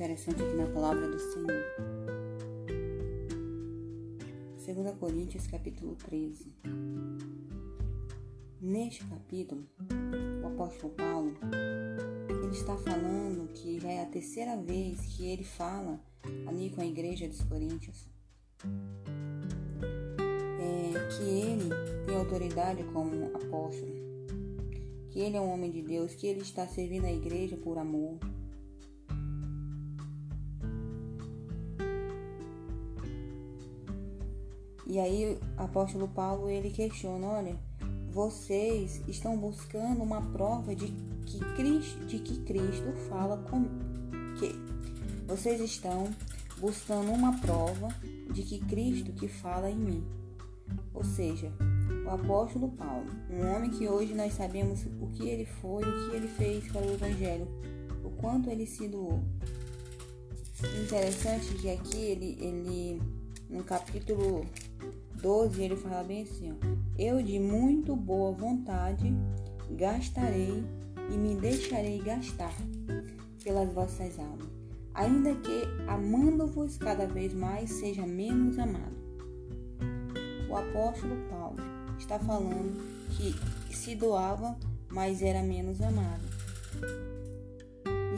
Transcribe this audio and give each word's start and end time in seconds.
interessante 0.00 0.42
aqui 0.42 0.56
na 0.56 0.66
palavra 0.68 1.06
do 1.06 1.18
Senhor. 1.18 1.62
2 4.56 4.96
Coríntios 4.98 5.46
capítulo 5.46 5.94
13. 5.94 6.54
Neste 8.62 9.04
capítulo, 9.04 9.62
o 10.42 10.46
apóstolo 10.46 10.94
Paulo 10.94 11.34
ele 12.30 12.52
está 12.52 12.78
falando 12.78 13.52
que 13.52 13.78
já 13.78 13.90
é 13.90 14.02
a 14.02 14.06
terceira 14.06 14.56
vez 14.56 15.00
que 15.02 15.26
ele 15.26 15.44
fala 15.44 16.00
ali 16.48 16.70
com 16.70 16.80
a 16.80 16.86
igreja 16.86 17.28
dos 17.28 17.42
Coríntios 17.42 18.08
é, 20.58 21.08
que 21.14 21.24
ele 21.24 21.68
tem 22.06 22.16
autoridade 22.16 22.82
como 22.84 23.26
apóstolo, 23.36 23.92
que 25.10 25.20
ele 25.20 25.36
é 25.36 25.40
um 25.42 25.52
homem 25.52 25.70
de 25.70 25.82
Deus, 25.82 26.14
que 26.14 26.26
ele 26.26 26.40
está 26.40 26.66
servindo 26.66 27.04
a 27.04 27.12
igreja 27.12 27.58
por 27.58 27.76
amor, 27.76 28.18
E 34.90 34.98
aí 34.98 35.38
o 35.56 35.62
apóstolo 35.62 36.08
Paulo 36.08 36.50
ele 36.50 36.68
questiona, 36.68 37.24
olha, 37.24 37.56
vocês 38.10 39.00
estão 39.06 39.36
buscando 39.38 40.02
uma 40.02 40.20
prova 40.20 40.74
de 40.74 40.88
que 41.24 41.38
Cristo, 41.54 42.04
de 42.06 42.18
que 42.18 42.40
Cristo 42.40 42.92
fala 43.08 43.36
com 43.36 43.66
que 44.36 44.52
vocês 45.28 45.60
estão 45.60 46.08
buscando 46.58 47.12
uma 47.12 47.38
prova 47.38 47.86
de 48.32 48.42
que 48.42 48.58
Cristo 48.58 49.12
que 49.12 49.28
fala 49.28 49.70
em 49.70 49.76
mim. 49.76 50.04
Ou 50.92 51.04
seja, 51.04 51.52
o 52.04 52.10
apóstolo 52.10 52.70
Paulo, 52.70 53.06
um 53.30 53.46
homem 53.54 53.70
que 53.70 53.86
hoje 53.86 54.12
nós 54.12 54.32
sabemos 54.32 54.84
o 55.00 55.06
que 55.06 55.28
ele 55.28 55.44
foi, 55.44 55.84
o 55.84 56.10
que 56.10 56.16
ele 56.16 56.26
fez 56.26 56.66
para 56.66 56.84
o 56.84 56.94
evangelho, 56.94 57.46
o 58.04 58.10
quanto 58.20 58.50
ele 58.50 58.66
se 58.66 58.88
doou. 58.88 59.22
Interessante 60.82 61.54
que 61.54 61.70
aqui 61.70 61.96
ele, 61.96 62.36
ele 62.40 63.00
no 63.48 63.62
capítulo 63.62 64.44
12, 65.20 65.62
ele 65.62 65.76
fala 65.76 66.02
bem 66.02 66.22
assim: 66.22 66.52
ó, 66.52 66.54
Eu 66.98 67.22
de 67.22 67.38
muito 67.38 67.94
boa 67.94 68.32
vontade 68.32 69.14
gastarei 69.70 70.64
e 71.10 71.16
me 71.16 71.34
deixarei 71.36 72.00
gastar 72.00 72.54
pelas 73.42 73.72
vossas 73.72 74.18
almas, 74.18 74.48
ainda 74.94 75.34
que 75.34 75.62
amando-vos 75.88 76.76
cada 76.76 77.06
vez 77.06 77.32
mais 77.32 77.70
seja 77.70 78.06
menos 78.06 78.58
amado. 78.58 79.00
O 80.48 80.56
apóstolo 80.56 81.16
Paulo 81.28 81.58
está 81.98 82.18
falando 82.18 82.80
que 83.10 83.34
se 83.74 83.94
doava, 83.94 84.56
mas 84.90 85.22
era 85.22 85.42
menos 85.42 85.80
amado. 85.80 86.24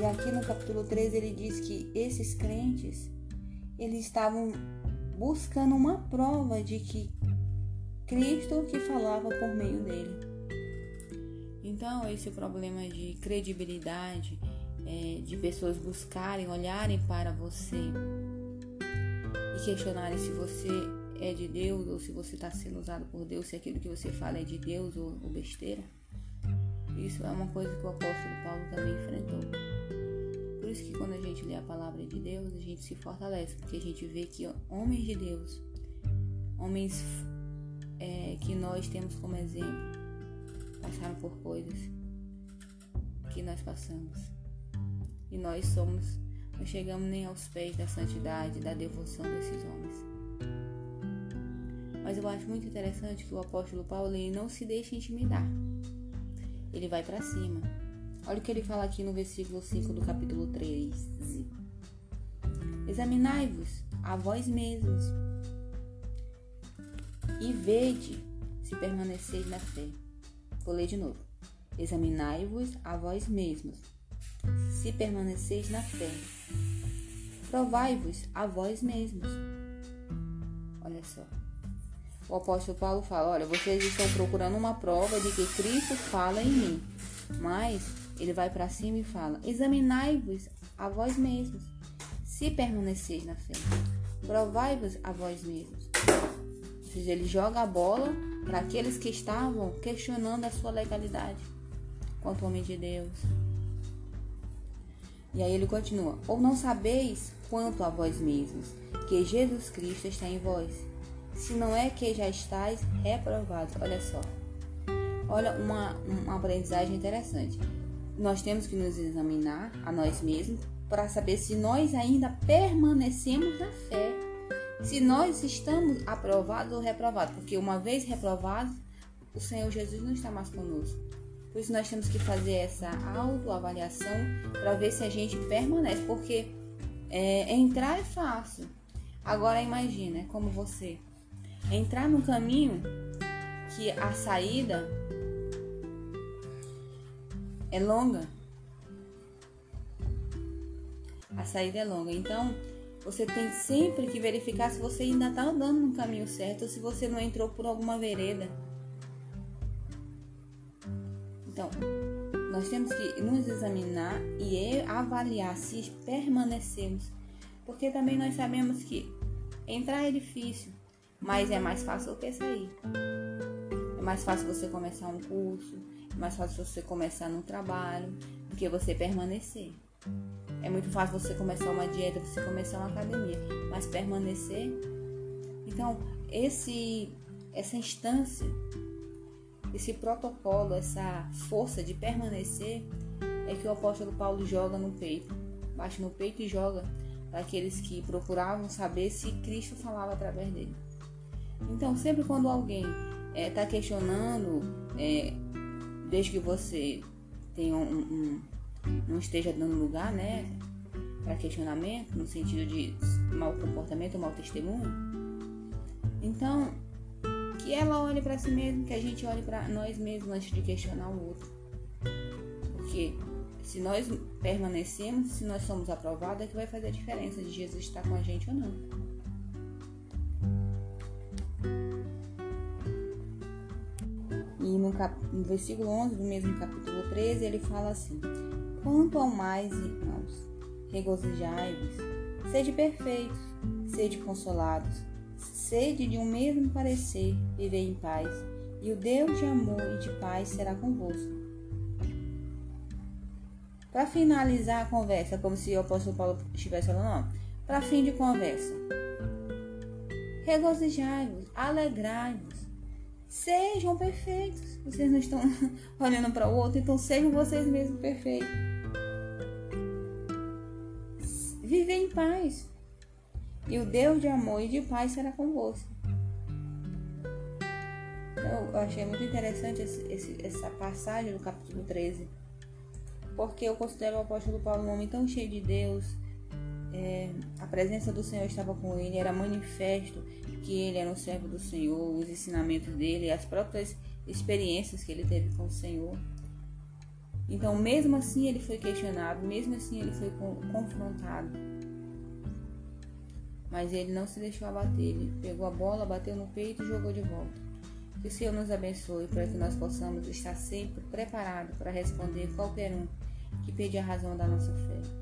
E 0.01 0.05
aqui 0.05 0.33
no 0.33 0.45
capítulo 0.45 0.85
13 0.85 1.17
ele 1.17 1.35
diz 1.35 1.61
que 1.61 1.91
esses 1.95 2.35
crentes 2.35 3.11
eles 3.79 4.01
estavam 4.01 4.53
buscando 5.23 5.77
uma 5.77 5.99
prova 5.99 6.61
de 6.65 6.81
que 6.81 7.09
Cristo 8.09 8.67
que 8.69 8.81
falava 8.81 9.29
por 9.29 9.55
meio 9.55 9.79
dele. 9.85 10.19
Então, 11.63 12.11
esse 12.11 12.29
problema 12.33 12.83
de 12.89 13.17
credibilidade, 13.21 14.37
é, 14.85 15.21
de 15.21 15.37
pessoas 15.37 15.79
buscarem, 15.79 16.49
olharem 16.49 17.01
para 17.07 17.31
você 17.31 17.93
e 19.57 19.65
questionarem 19.65 20.19
se 20.19 20.33
você 20.33 20.69
é 21.21 21.33
de 21.33 21.47
Deus 21.47 21.87
ou 21.87 22.01
se 22.01 22.11
você 22.11 22.35
está 22.35 22.51
sendo 22.51 22.81
usado 22.81 23.05
por 23.05 23.25
Deus, 23.25 23.47
se 23.47 23.55
aquilo 23.55 23.79
que 23.79 23.89
você 23.89 24.11
fala 24.11 24.39
é 24.39 24.43
de 24.43 24.59
Deus 24.59 24.97
ou, 24.97 25.17
ou 25.23 25.31
besteira. 25.31 25.85
Isso 26.99 27.25
é 27.25 27.31
uma 27.31 27.47
coisa 27.47 27.71
que 27.77 27.87
o 27.87 27.91
apóstolo 27.91 28.35
Paulo 28.43 28.65
também 28.75 28.93
enfrentou 28.93 29.72
isso 30.73 30.85
que 30.85 30.93
quando 30.97 31.13
a 31.13 31.21
gente 31.21 31.45
lê 31.45 31.55
a 31.55 31.63
palavra 31.63 32.05
de 32.05 32.19
Deus, 32.19 32.53
a 32.55 32.59
gente 32.59 32.83
se 32.83 32.95
fortalece, 32.97 33.55
porque 33.57 33.77
a 33.77 33.81
gente 33.81 34.07
vê 34.07 34.25
que 34.25 34.49
homens 34.71 35.05
de 35.05 35.15
Deus, 35.15 35.61
homens 36.59 37.05
é, 37.99 38.37
que 38.41 38.55
nós 38.55 38.89
temos 38.89 39.15
como 39.17 39.37
exemplo, 39.37 39.93
passaram 40.81 41.15
por 41.17 41.37
coisas 41.39 41.79
que 43.33 43.43
nós 43.43 43.61
passamos. 43.61 44.19
E 45.31 45.39
nós 45.39 45.67
somos, 45.67 46.19
não 46.59 46.67
chegamos 46.67 47.07
nem 47.09 47.27
aos 47.27 47.49
pés 47.49 47.77
da 47.77 47.87
santidade, 47.87 48.59
da 48.61 48.75
devoção 48.75 49.25
desses 49.25 49.63
homens. 49.65 49.97
Mas 52.03 52.19
eu 52.19 52.27
acho 52.29 52.47
muito 52.47 52.67
interessante 52.67 53.25
que 53.25 53.35
o 53.35 53.41
apóstolo 53.41 53.85
Paulo 53.85 54.15
ele 54.15 54.31
não 54.31 54.49
se 54.49 54.65
deixa 54.65 54.97
intimidar. 54.97 55.47
Ele 56.73 56.89
vai 56.89 57.03
para 57.03 57.23
cima. 57.23 57.61
Olha 58.27 58.39
o 58.39 58.41
que 58.41 58.51
ele 58.51 58.63
fala 58.63 58.85
aqui 58.85 59.03
no 59.03 59.13
versículo 59.13 59.61
5 59.61 59.93
do 59.93 60.01
capítulo 60.01 60.47
13. 60.47 61.47
Examinai-vos 62.89 63.83
a 64.03 64.17
vós 64.17 64.47
mesmos 64.47 65.03
e 67.41 67.53
vede 67.53 68.23
se 68.63 68.77
permaneceis 68.77 69.49
na 69.49 69.59
fé. 69.59 69.87
Vou 70.65 70.75
ler 70.75 70.87
de 70.87 70.97
novo. 70.97 71.19
Examinai-vos 71.77 72.71
a 72.85 72.97
vós 72.97 73.27
mesmos 73.27 73.77
se 74.71 74.93
permaneceis 74.93 75.71
na 75.71 75.83
fé. 75.83 76.11
Provai-vos 77.51 78.25
a 78.35 78.47
vós 78.47 78.83
mesmos. 78.83 79.27
Olha 80.85 81.03
só. 81.05 81.27
O 82.29 82.37
apóstolo 82.37 82.79
Paulo 82.79 83.03
fala: 83.03 83.31
Olha, 83.31 83.47
vocês 83.47 83.83
estão 83.85 84.09
procurando 84.13 84.57
uma 84.57 84.75
prova 84.75 85.21
de 85.21 85.33
que 85.33 85.47
Cristo 85.55 85.95
fala 85.95 86.43
em 86.43 86.51
mim, 86.51 86.83
mas 87.41 88.02
ele 88.23 88.33
vai 88.33 88.49
para 88.49 88.69
cima 88.69 88.99
e 88.99 89.05
fala: 89.05 89.41
Examinai-vos 89.45 90.49
a 90.79 90.89
vós 90.89 91.17
mesmos, 91.19 91.63
se 92.25 92.53
permaneceis 92.53 93.25
na 93.25 93.35
fé. 93.35 93.55
Provai-vos 94.25 94.97
a 95.03 95.11
vós 95.11 95.43
mesmos. 95.43 95.91
Ou 96.79 96.93
seja, 96.93 97.11
ele 97.11 97.27
joga 97.27 97.63
a 97.63 97.67
bola 97.67 98.13
para 98.45 98.61
aqueles 98.61 98.97
que 98.97 99.09
estavam 99.09 99.73
questionando 99.81 100.45
a 100.45 100.51
sua 100.51 100.71
legalidade 100.71 101.41
quanto 102.21 102.47
homem 102.47 102.63
de 102.63 102.77
Deus. 102.77 103.11
E 105.35 105.43
aí 105.43 105.53
ele 105.53 105.67
continua: 105.67 106.17
Ou 106.29 106.41
não 106.41 106.55
sabeis 106.55 107.33
quanto 107.51 107.83
a 107.83 107.89
vós 107.89 108.21
mesmos 108.21 108.69
que 109.09 109.25
Jesus 109.25 109.69
Cristo 109.69 110.07
está 110.07 110.29
em 110.29 110.39
vós, 110.39 110.71
se 111.35 111.55
não 111.55 111.75
é 111.75 111.91
que 111.91 112.15
já 112.15 112.29
estáis 112.29 112.83
reprovados. 113.03 113.75
Olha 113.81 114.01
só. 114.01 114.21
Olha 115.29 115.53
uma, 115.57 115.97
uma 116.07 116.37
aprendizagem 116.37 116.95
interessante 116.95 117.59
nós 118.19 118.43
temos 118.43 118.67
que 118.67 118.77
nos 118.77 118.99
examinar 118.99 119.73
a 119.85 119.93
nós 119.93 120.21
mesmos 120.21 120.61
para 120.89 121.09
saber 121.09 121.39
se 121.39 121.55
nós 121.55 121.95
ainda 121.95 122.29
permanecemos 122.47 123.59
na 123.59 123.71
fé, 123.89 124.13
se 124.83 125.01
nós 125.01 125.43
estamos 125.43 126.07
aprovados 126.07 126.73
ou 126.73 126.81
reprovados, 126.81 127.35
porque 127.35 127.57
uma 127.57 127.79
vez 127.79 128.05
reprovados, 128.05 128.75
o 129.35 129.41
Senhor 129.41 129.71
Jesus 129.71 130.03
não 130.03 130.13
está 130.13 130.31
mais 130.31 130.51
conosco. 130.51 130.99
Por 131.53 131.61
isso 131.61 131.73
nós 131.73 131.89
temos 131.89 132.09
que 132.09 132.19
fazer 132.19 132.53
essa 132.53 132.91
autoavaliação 133.15 134.17
para 134.53 134.75
ver 134.75 134.91
se 134.91 135.05
a 135.05 135.11
gente 135.11 135.37
permanece, 135.49 136.03
porque 136.03 136.47
é, 137.11 137.53
entrar 137.53 137.99
é 137.99 138.05
fácil. 138.05 138.67
Agora 139.25 139.63
imagina, 139.63 140.21
é 140.21 140.25
como 140.25 140.49
você 140.49 140.99
entrar 141.71 142.09
no 142.09 142.23
caminho 142.23 142.83
que 143.77 143.91
a 143.93 144.13
saída 144.13 144.89
é 147.73 147.81
longa. 147.81 148.29
A 151.37 151.45
saída 151.45 151.79
é 151.79 151.85
longa. 151.85 152.13
Então, 152.13 152.55
você 153.03 153.27
tem 153.27 153.51
sempre 153.51 154.07
que 154.07 154.21
verificar 154.21 154.71
se 154.71 154.79
você 154.79 155.05
ainda 155.05 155.31
está 155.31 155.43
andando 155.43 155.81
no 155.81 155.95
caminho 155.95 156.29
certo 156.29 156.63
ou 156.63 156.69
se 156.69 156.79
você 156.79 157.09
não 157.09 157.19
entrou 157.19 157.49
por 157.49 157.67
alguma 157.67 157.99
vereda. 157.99 158.49
Então, 161.49 161.71
nós 162.53 162.69
temos 162.69 162.93
que 162.93 163.21
nos 163.23 163.49
examinar 163.49 164.21
e 164.39 164.81
avaliar 164.83 165.57
se 165.57 165.91
permanecemos. 166.05 167.11
Porque 167.65 167.91
também 167.91 168.19
nós 168.19 168.35
sabemos 168.35 168.83
que 168.85 169.11
entrar 169.67 170.05
é 170.05 170.11
difícil, 170.11 170.73
mas 171.19 171.51
é 171.51 171.59
mais 171.59 171.83
fácil 171.83 172.13
do 172.13 172.19
que 172.19 172.33
sair. 172.33 172.71
É 173.99 174.03
mais 174.03 174.23
fácil 174.25 174.47
você 174.47 174.69
começar 174.69 175.09
um 175.09 175.21
curso, 175.21 175.79
mais 176.17 176.37
fácil 176.37 176.65
você 176.65 176.83
começar 176.83 177.29
no 177.29 177.43
trabalho 177.43 178.11
do 178.49 178.57
que 178.57 178.69
você 178.69 178.95
permanecer. 178.95 179.73
É 180.63 180.71
muito 180.71 180.89
fácil 180.91 181.19
você 181.19 181.35
começar 181.35 181.71
uma 181.71 181.87
dieta, 181.89 182.21
você 182.21 182.43
começar 182.43 182.79
uma 182.79 182.89
academia, 182.89 183.39
mas 183.71 183.87
permanecer. 183.87 184.71
Então, 185.67 185.99
esse 186.31 187.13
essa 187.53 187.77
instância, 187.77 188.47
esse 189.75 189.93
protocolo, 189.93 190.75
essa 190.75 191.29
força 191.49 191.83
de 191.83 191.93
permanecer 191.95 192.83
é 193.47 193.55
que 193.55 193.67
o 193.67 193.73
apóstolo 193.73 194.13
Paulo 194.13 194.45
joga 194.47 194.79
no 194.79 194.91
peito. 194.93 195.35
Bate 195.77 196.01
no 196.01 196.11
peito 196.11 196.43
e 196.43 196.49
joga 196.49 196.85
para 197.31 197.41
aqueles 197.41 197.81
que 197.81 198.03
procuravam 198.03 198.69
saber 198.69 199.11
se 199.11 199.33
Cristo 199.43 199.75
falava 199.75 200.13
através 200.13 200.51
dele. 200.53 200.75
Então, 201.71 201.97
sempre 201.97 202.25
quando 202.25 202.49
alguém 202.49 202.85
está 203.35 203.63
eh, 203.63 203.65
é, 203.65 203.67
questionando 203.67 204.63
é, 204.99 205.33
desde 206.13 206.31
que 206.31 206.39
você 206.39 207.03
tenha 207.57 207.75
um, 207.75 207.99
um, 207.99 208.41
não 209.09 209.19
esteja 209.19 209.51
dando 209.53 209.75
lugar, 209.75 210.13
né? 210.13 210.47
para 211.25 211.37
questionamento, 211.37 212.15
no 212.15 212.27
sentido 212.27 212.67
de 212.67 212.95
mau 213.35 213.53
comportamento 213.55 214.19
mau 214.19 214.33
testemunho. 214.33 214.91
Então, 216.21 216.71
que 217.59 217.73
ela 217.73 218.03
olhe 218.03 218.21
para 218.21 218.37
si 218.37 218.51
mesma, 218.51 218.85
que 218.85 218.93
a 218.93 219.01
gente 219.01 219.25
olhe 219.25 219.41
para 219.41 219.67
nós 219.69 219.97
mesmos 219.97 220.31
antes 220.31 220.51
de 220.53 220.61
questionar 220.61 221.09
o 221.09 221.29
outro. 221.29 221.51
Porque 222.77 223.15
se 223.63 223.81
nós 223.81 224.07
permanecemos, 224.43 225.31
se 225.31 225.45
nós 225.45 225.63
somos 225.63 225.89
aprovados, 225.89 226.43
é 226.43 226.47
que 226.47 226.55
vai 226.55 226.67
fazer 226.67 226.89
a 226.89 226.91
diferença 226.91 227.41
de 227.41 227.51
Jesus 227.51 227.85
estar 227.85 228.03
com 228.03 228.15
a 228.15 228.23
gente 228.23 228.51
ou 228.51 228.55
não. 228.55 228.73
No, 234.83 234.93
cap... 234.93 235.15
no 235.33 235.45
versículo 235.45 235.89
11 235.89 236.17
do 236.17 236.25
mesmo 236.25 236.59
capítulo 236.59 237.09
13, 237.11 237.45
ele 237.45 237.59
fala 237.59 237.91
assim: 237.91 238.21
Quanto 238.83 239.19
ao 239.19 239.29
mais, 239.29 239.73
irmãos, 239.73 240.49
regozijai-vos, 240.91 241.95
sede 242.51 242.73
perfeitos, 242.73 243.39
sede 243.87 244.19
consolados, 244.19 245.03
sede 245.37 246.07
de 246.07 246.19
um 246.19 246.25
mesmo 246.25 246.69
parecer, 246.71 247.35
vivei 247.57 247.89
em 247.89 247.95
paz, 247.95 248.29
e 248.83 248.93
o 248.93 248.97
Deus 248.97 249.39
de 249.39 249.47
amor 249.47 249.81
e 249.81 249.99
de 249.99 250.11
paz 250.19 250.49
será 250.49 250.75
convosco. 250.75 251.41
Para 253.93 254.07
finalizar 254.07 254.83
a 254.83 254.87
conversa, 254.87 255.39
como 255.39 255.57
se 255.57 255.77
o 255.77 255.81
apóstolo 255.81 256.17
Paulo 256.17 256.39
estivesse 256.55 256.89
falando, 256.89 257.33
para 257.67 257.83
fim 257.83 258.03
de 258.03 258.13
conversa, 258.13 258.73
regozijai-vos, 260.45 261.47
alegrai-vos, 261.55 262.72
sejam 263.33 263.97
perfeitos. 263.97 264.77
Vocês 264.85 265.11
não 265.11 265.19
estão 265.19 265.41
olhando 265.99 266.31
para 266.31 266.49
o 266.49 266.55
outro, 266.55 266.79
então 266.79 266.99
sejam 266.99 267.31
vocês 267.31 267.67
mesmos 267.67 267.99
perfeitos. 267.99 268.49
Viver 271.63 271.95
em 271.95 272.11
paz. 272.11 272.69
E 273.67 273.79
o 273.79 273.87
Deus 273.87 274.21
de 274.21 274.29
amor 274.29 274.61
e 274.61 274.69
de 274.69 274.83
paz 274.83 275.13
será 275.13 275.33
convosco. 275.33 275.89
Eu 278.37 278.77
achei 278.79 279.07
muito 279.07 279.25
interessante 279.25 279.81
esse, 279.81 280.03
esse, 280.13 280.37
essa 280.45 280.69
passagem 280.71 281.33
do 281.33 281.39
capítulo 281.39 281.85
13 281.85 282.29
porque 283.35 283.65
eu 283.65 283.75
considero 283.75 284.17
o 284.17 284.21
apóstolo 284.21 284.61
Paulo 284.61 284.85
um 284.85 284.93
homem 284.93 285.09
tão 285.09 285.27
cheio 285.27 285.49
de 285.49 285.61
Deus. 285.61 286.05
É, 286.93 287.31
a 287.59 287.67
presença 287.67 288.13
do 288.13 288.23
Senhor 288.23 288.45
estava 288.45 288.75
com 288.75 288.99
ele, 288.99 289.17
era 289.17 289.33
manifesto 289.33 290.23
que 290.63 290.73
ele 290.73 290.99
era 290.99 291.11
um 291.11 291.17
servo 291.17 291.49
do 291.49 291.59
Senhor, 291.59 292.19
os 292.19 292.29
ensinamentos 292.29 292.95
dele, 292.95 293.31
as 293.31 293.45
próprias 293.45 293.97
experiências 294.27 295.03
que 295.05 295.13
ele 295.13 295.25
teve 295.25 295.55
com 295.57 295.67
o 295.67 295.71
Senhor. 295.71 296.17
Então, 297.49 297.77
mesmo 297.77 298.17
assim, 298.17 298.49
ele 298.49 298.61
foi 298.61 298.79
questionado, 298.79 299.47
mesmo 299.47 299.75
assim, 299.75 300.01
ele 300.01 300.13
foi 300.13 300.31
confrontado. 300.73 301.51
Mas 303.71 303.93
ele 303.93 304.13
não 304.13 304.27
se 304.27 304.39
deixou 304.39 304.69
abater, 304.69 305.01
ele 305.01 305.33
pegou 305.41 305.67
a 305.67 305.71
bola, 305.71 306.07
bateu 306.07 306.37
no 306.37 306.47
peito 306.49 306.83
e 306.83 306.87
jogou 306.87 307.13
de 307.13 307.23
volta. 307.23 307.61
Que 308.21 308.29
o 308.29 308.31
Senhor 308.31 308.53
nos 308.53 308.71
abençoe 308.71 309.27
para 309.27 309.47
que 309.47 309.57
nós 309.57 309.75
possamos 309.75 310.29
estar 310.29 310.55
sempre 310.55 311.03
preparados 311.11 311.77
para 311.77 311.91
responder 311.91 312.49
qualquer 312.55 312.93
um 312.93 313.07
que 313.65 313.73
pedir 313.73 313.99
a 313.99 314.03
razão 314.03 314.37
da 314.37 314.47
nossa 314.47 314.73
fé. 314.73 315.22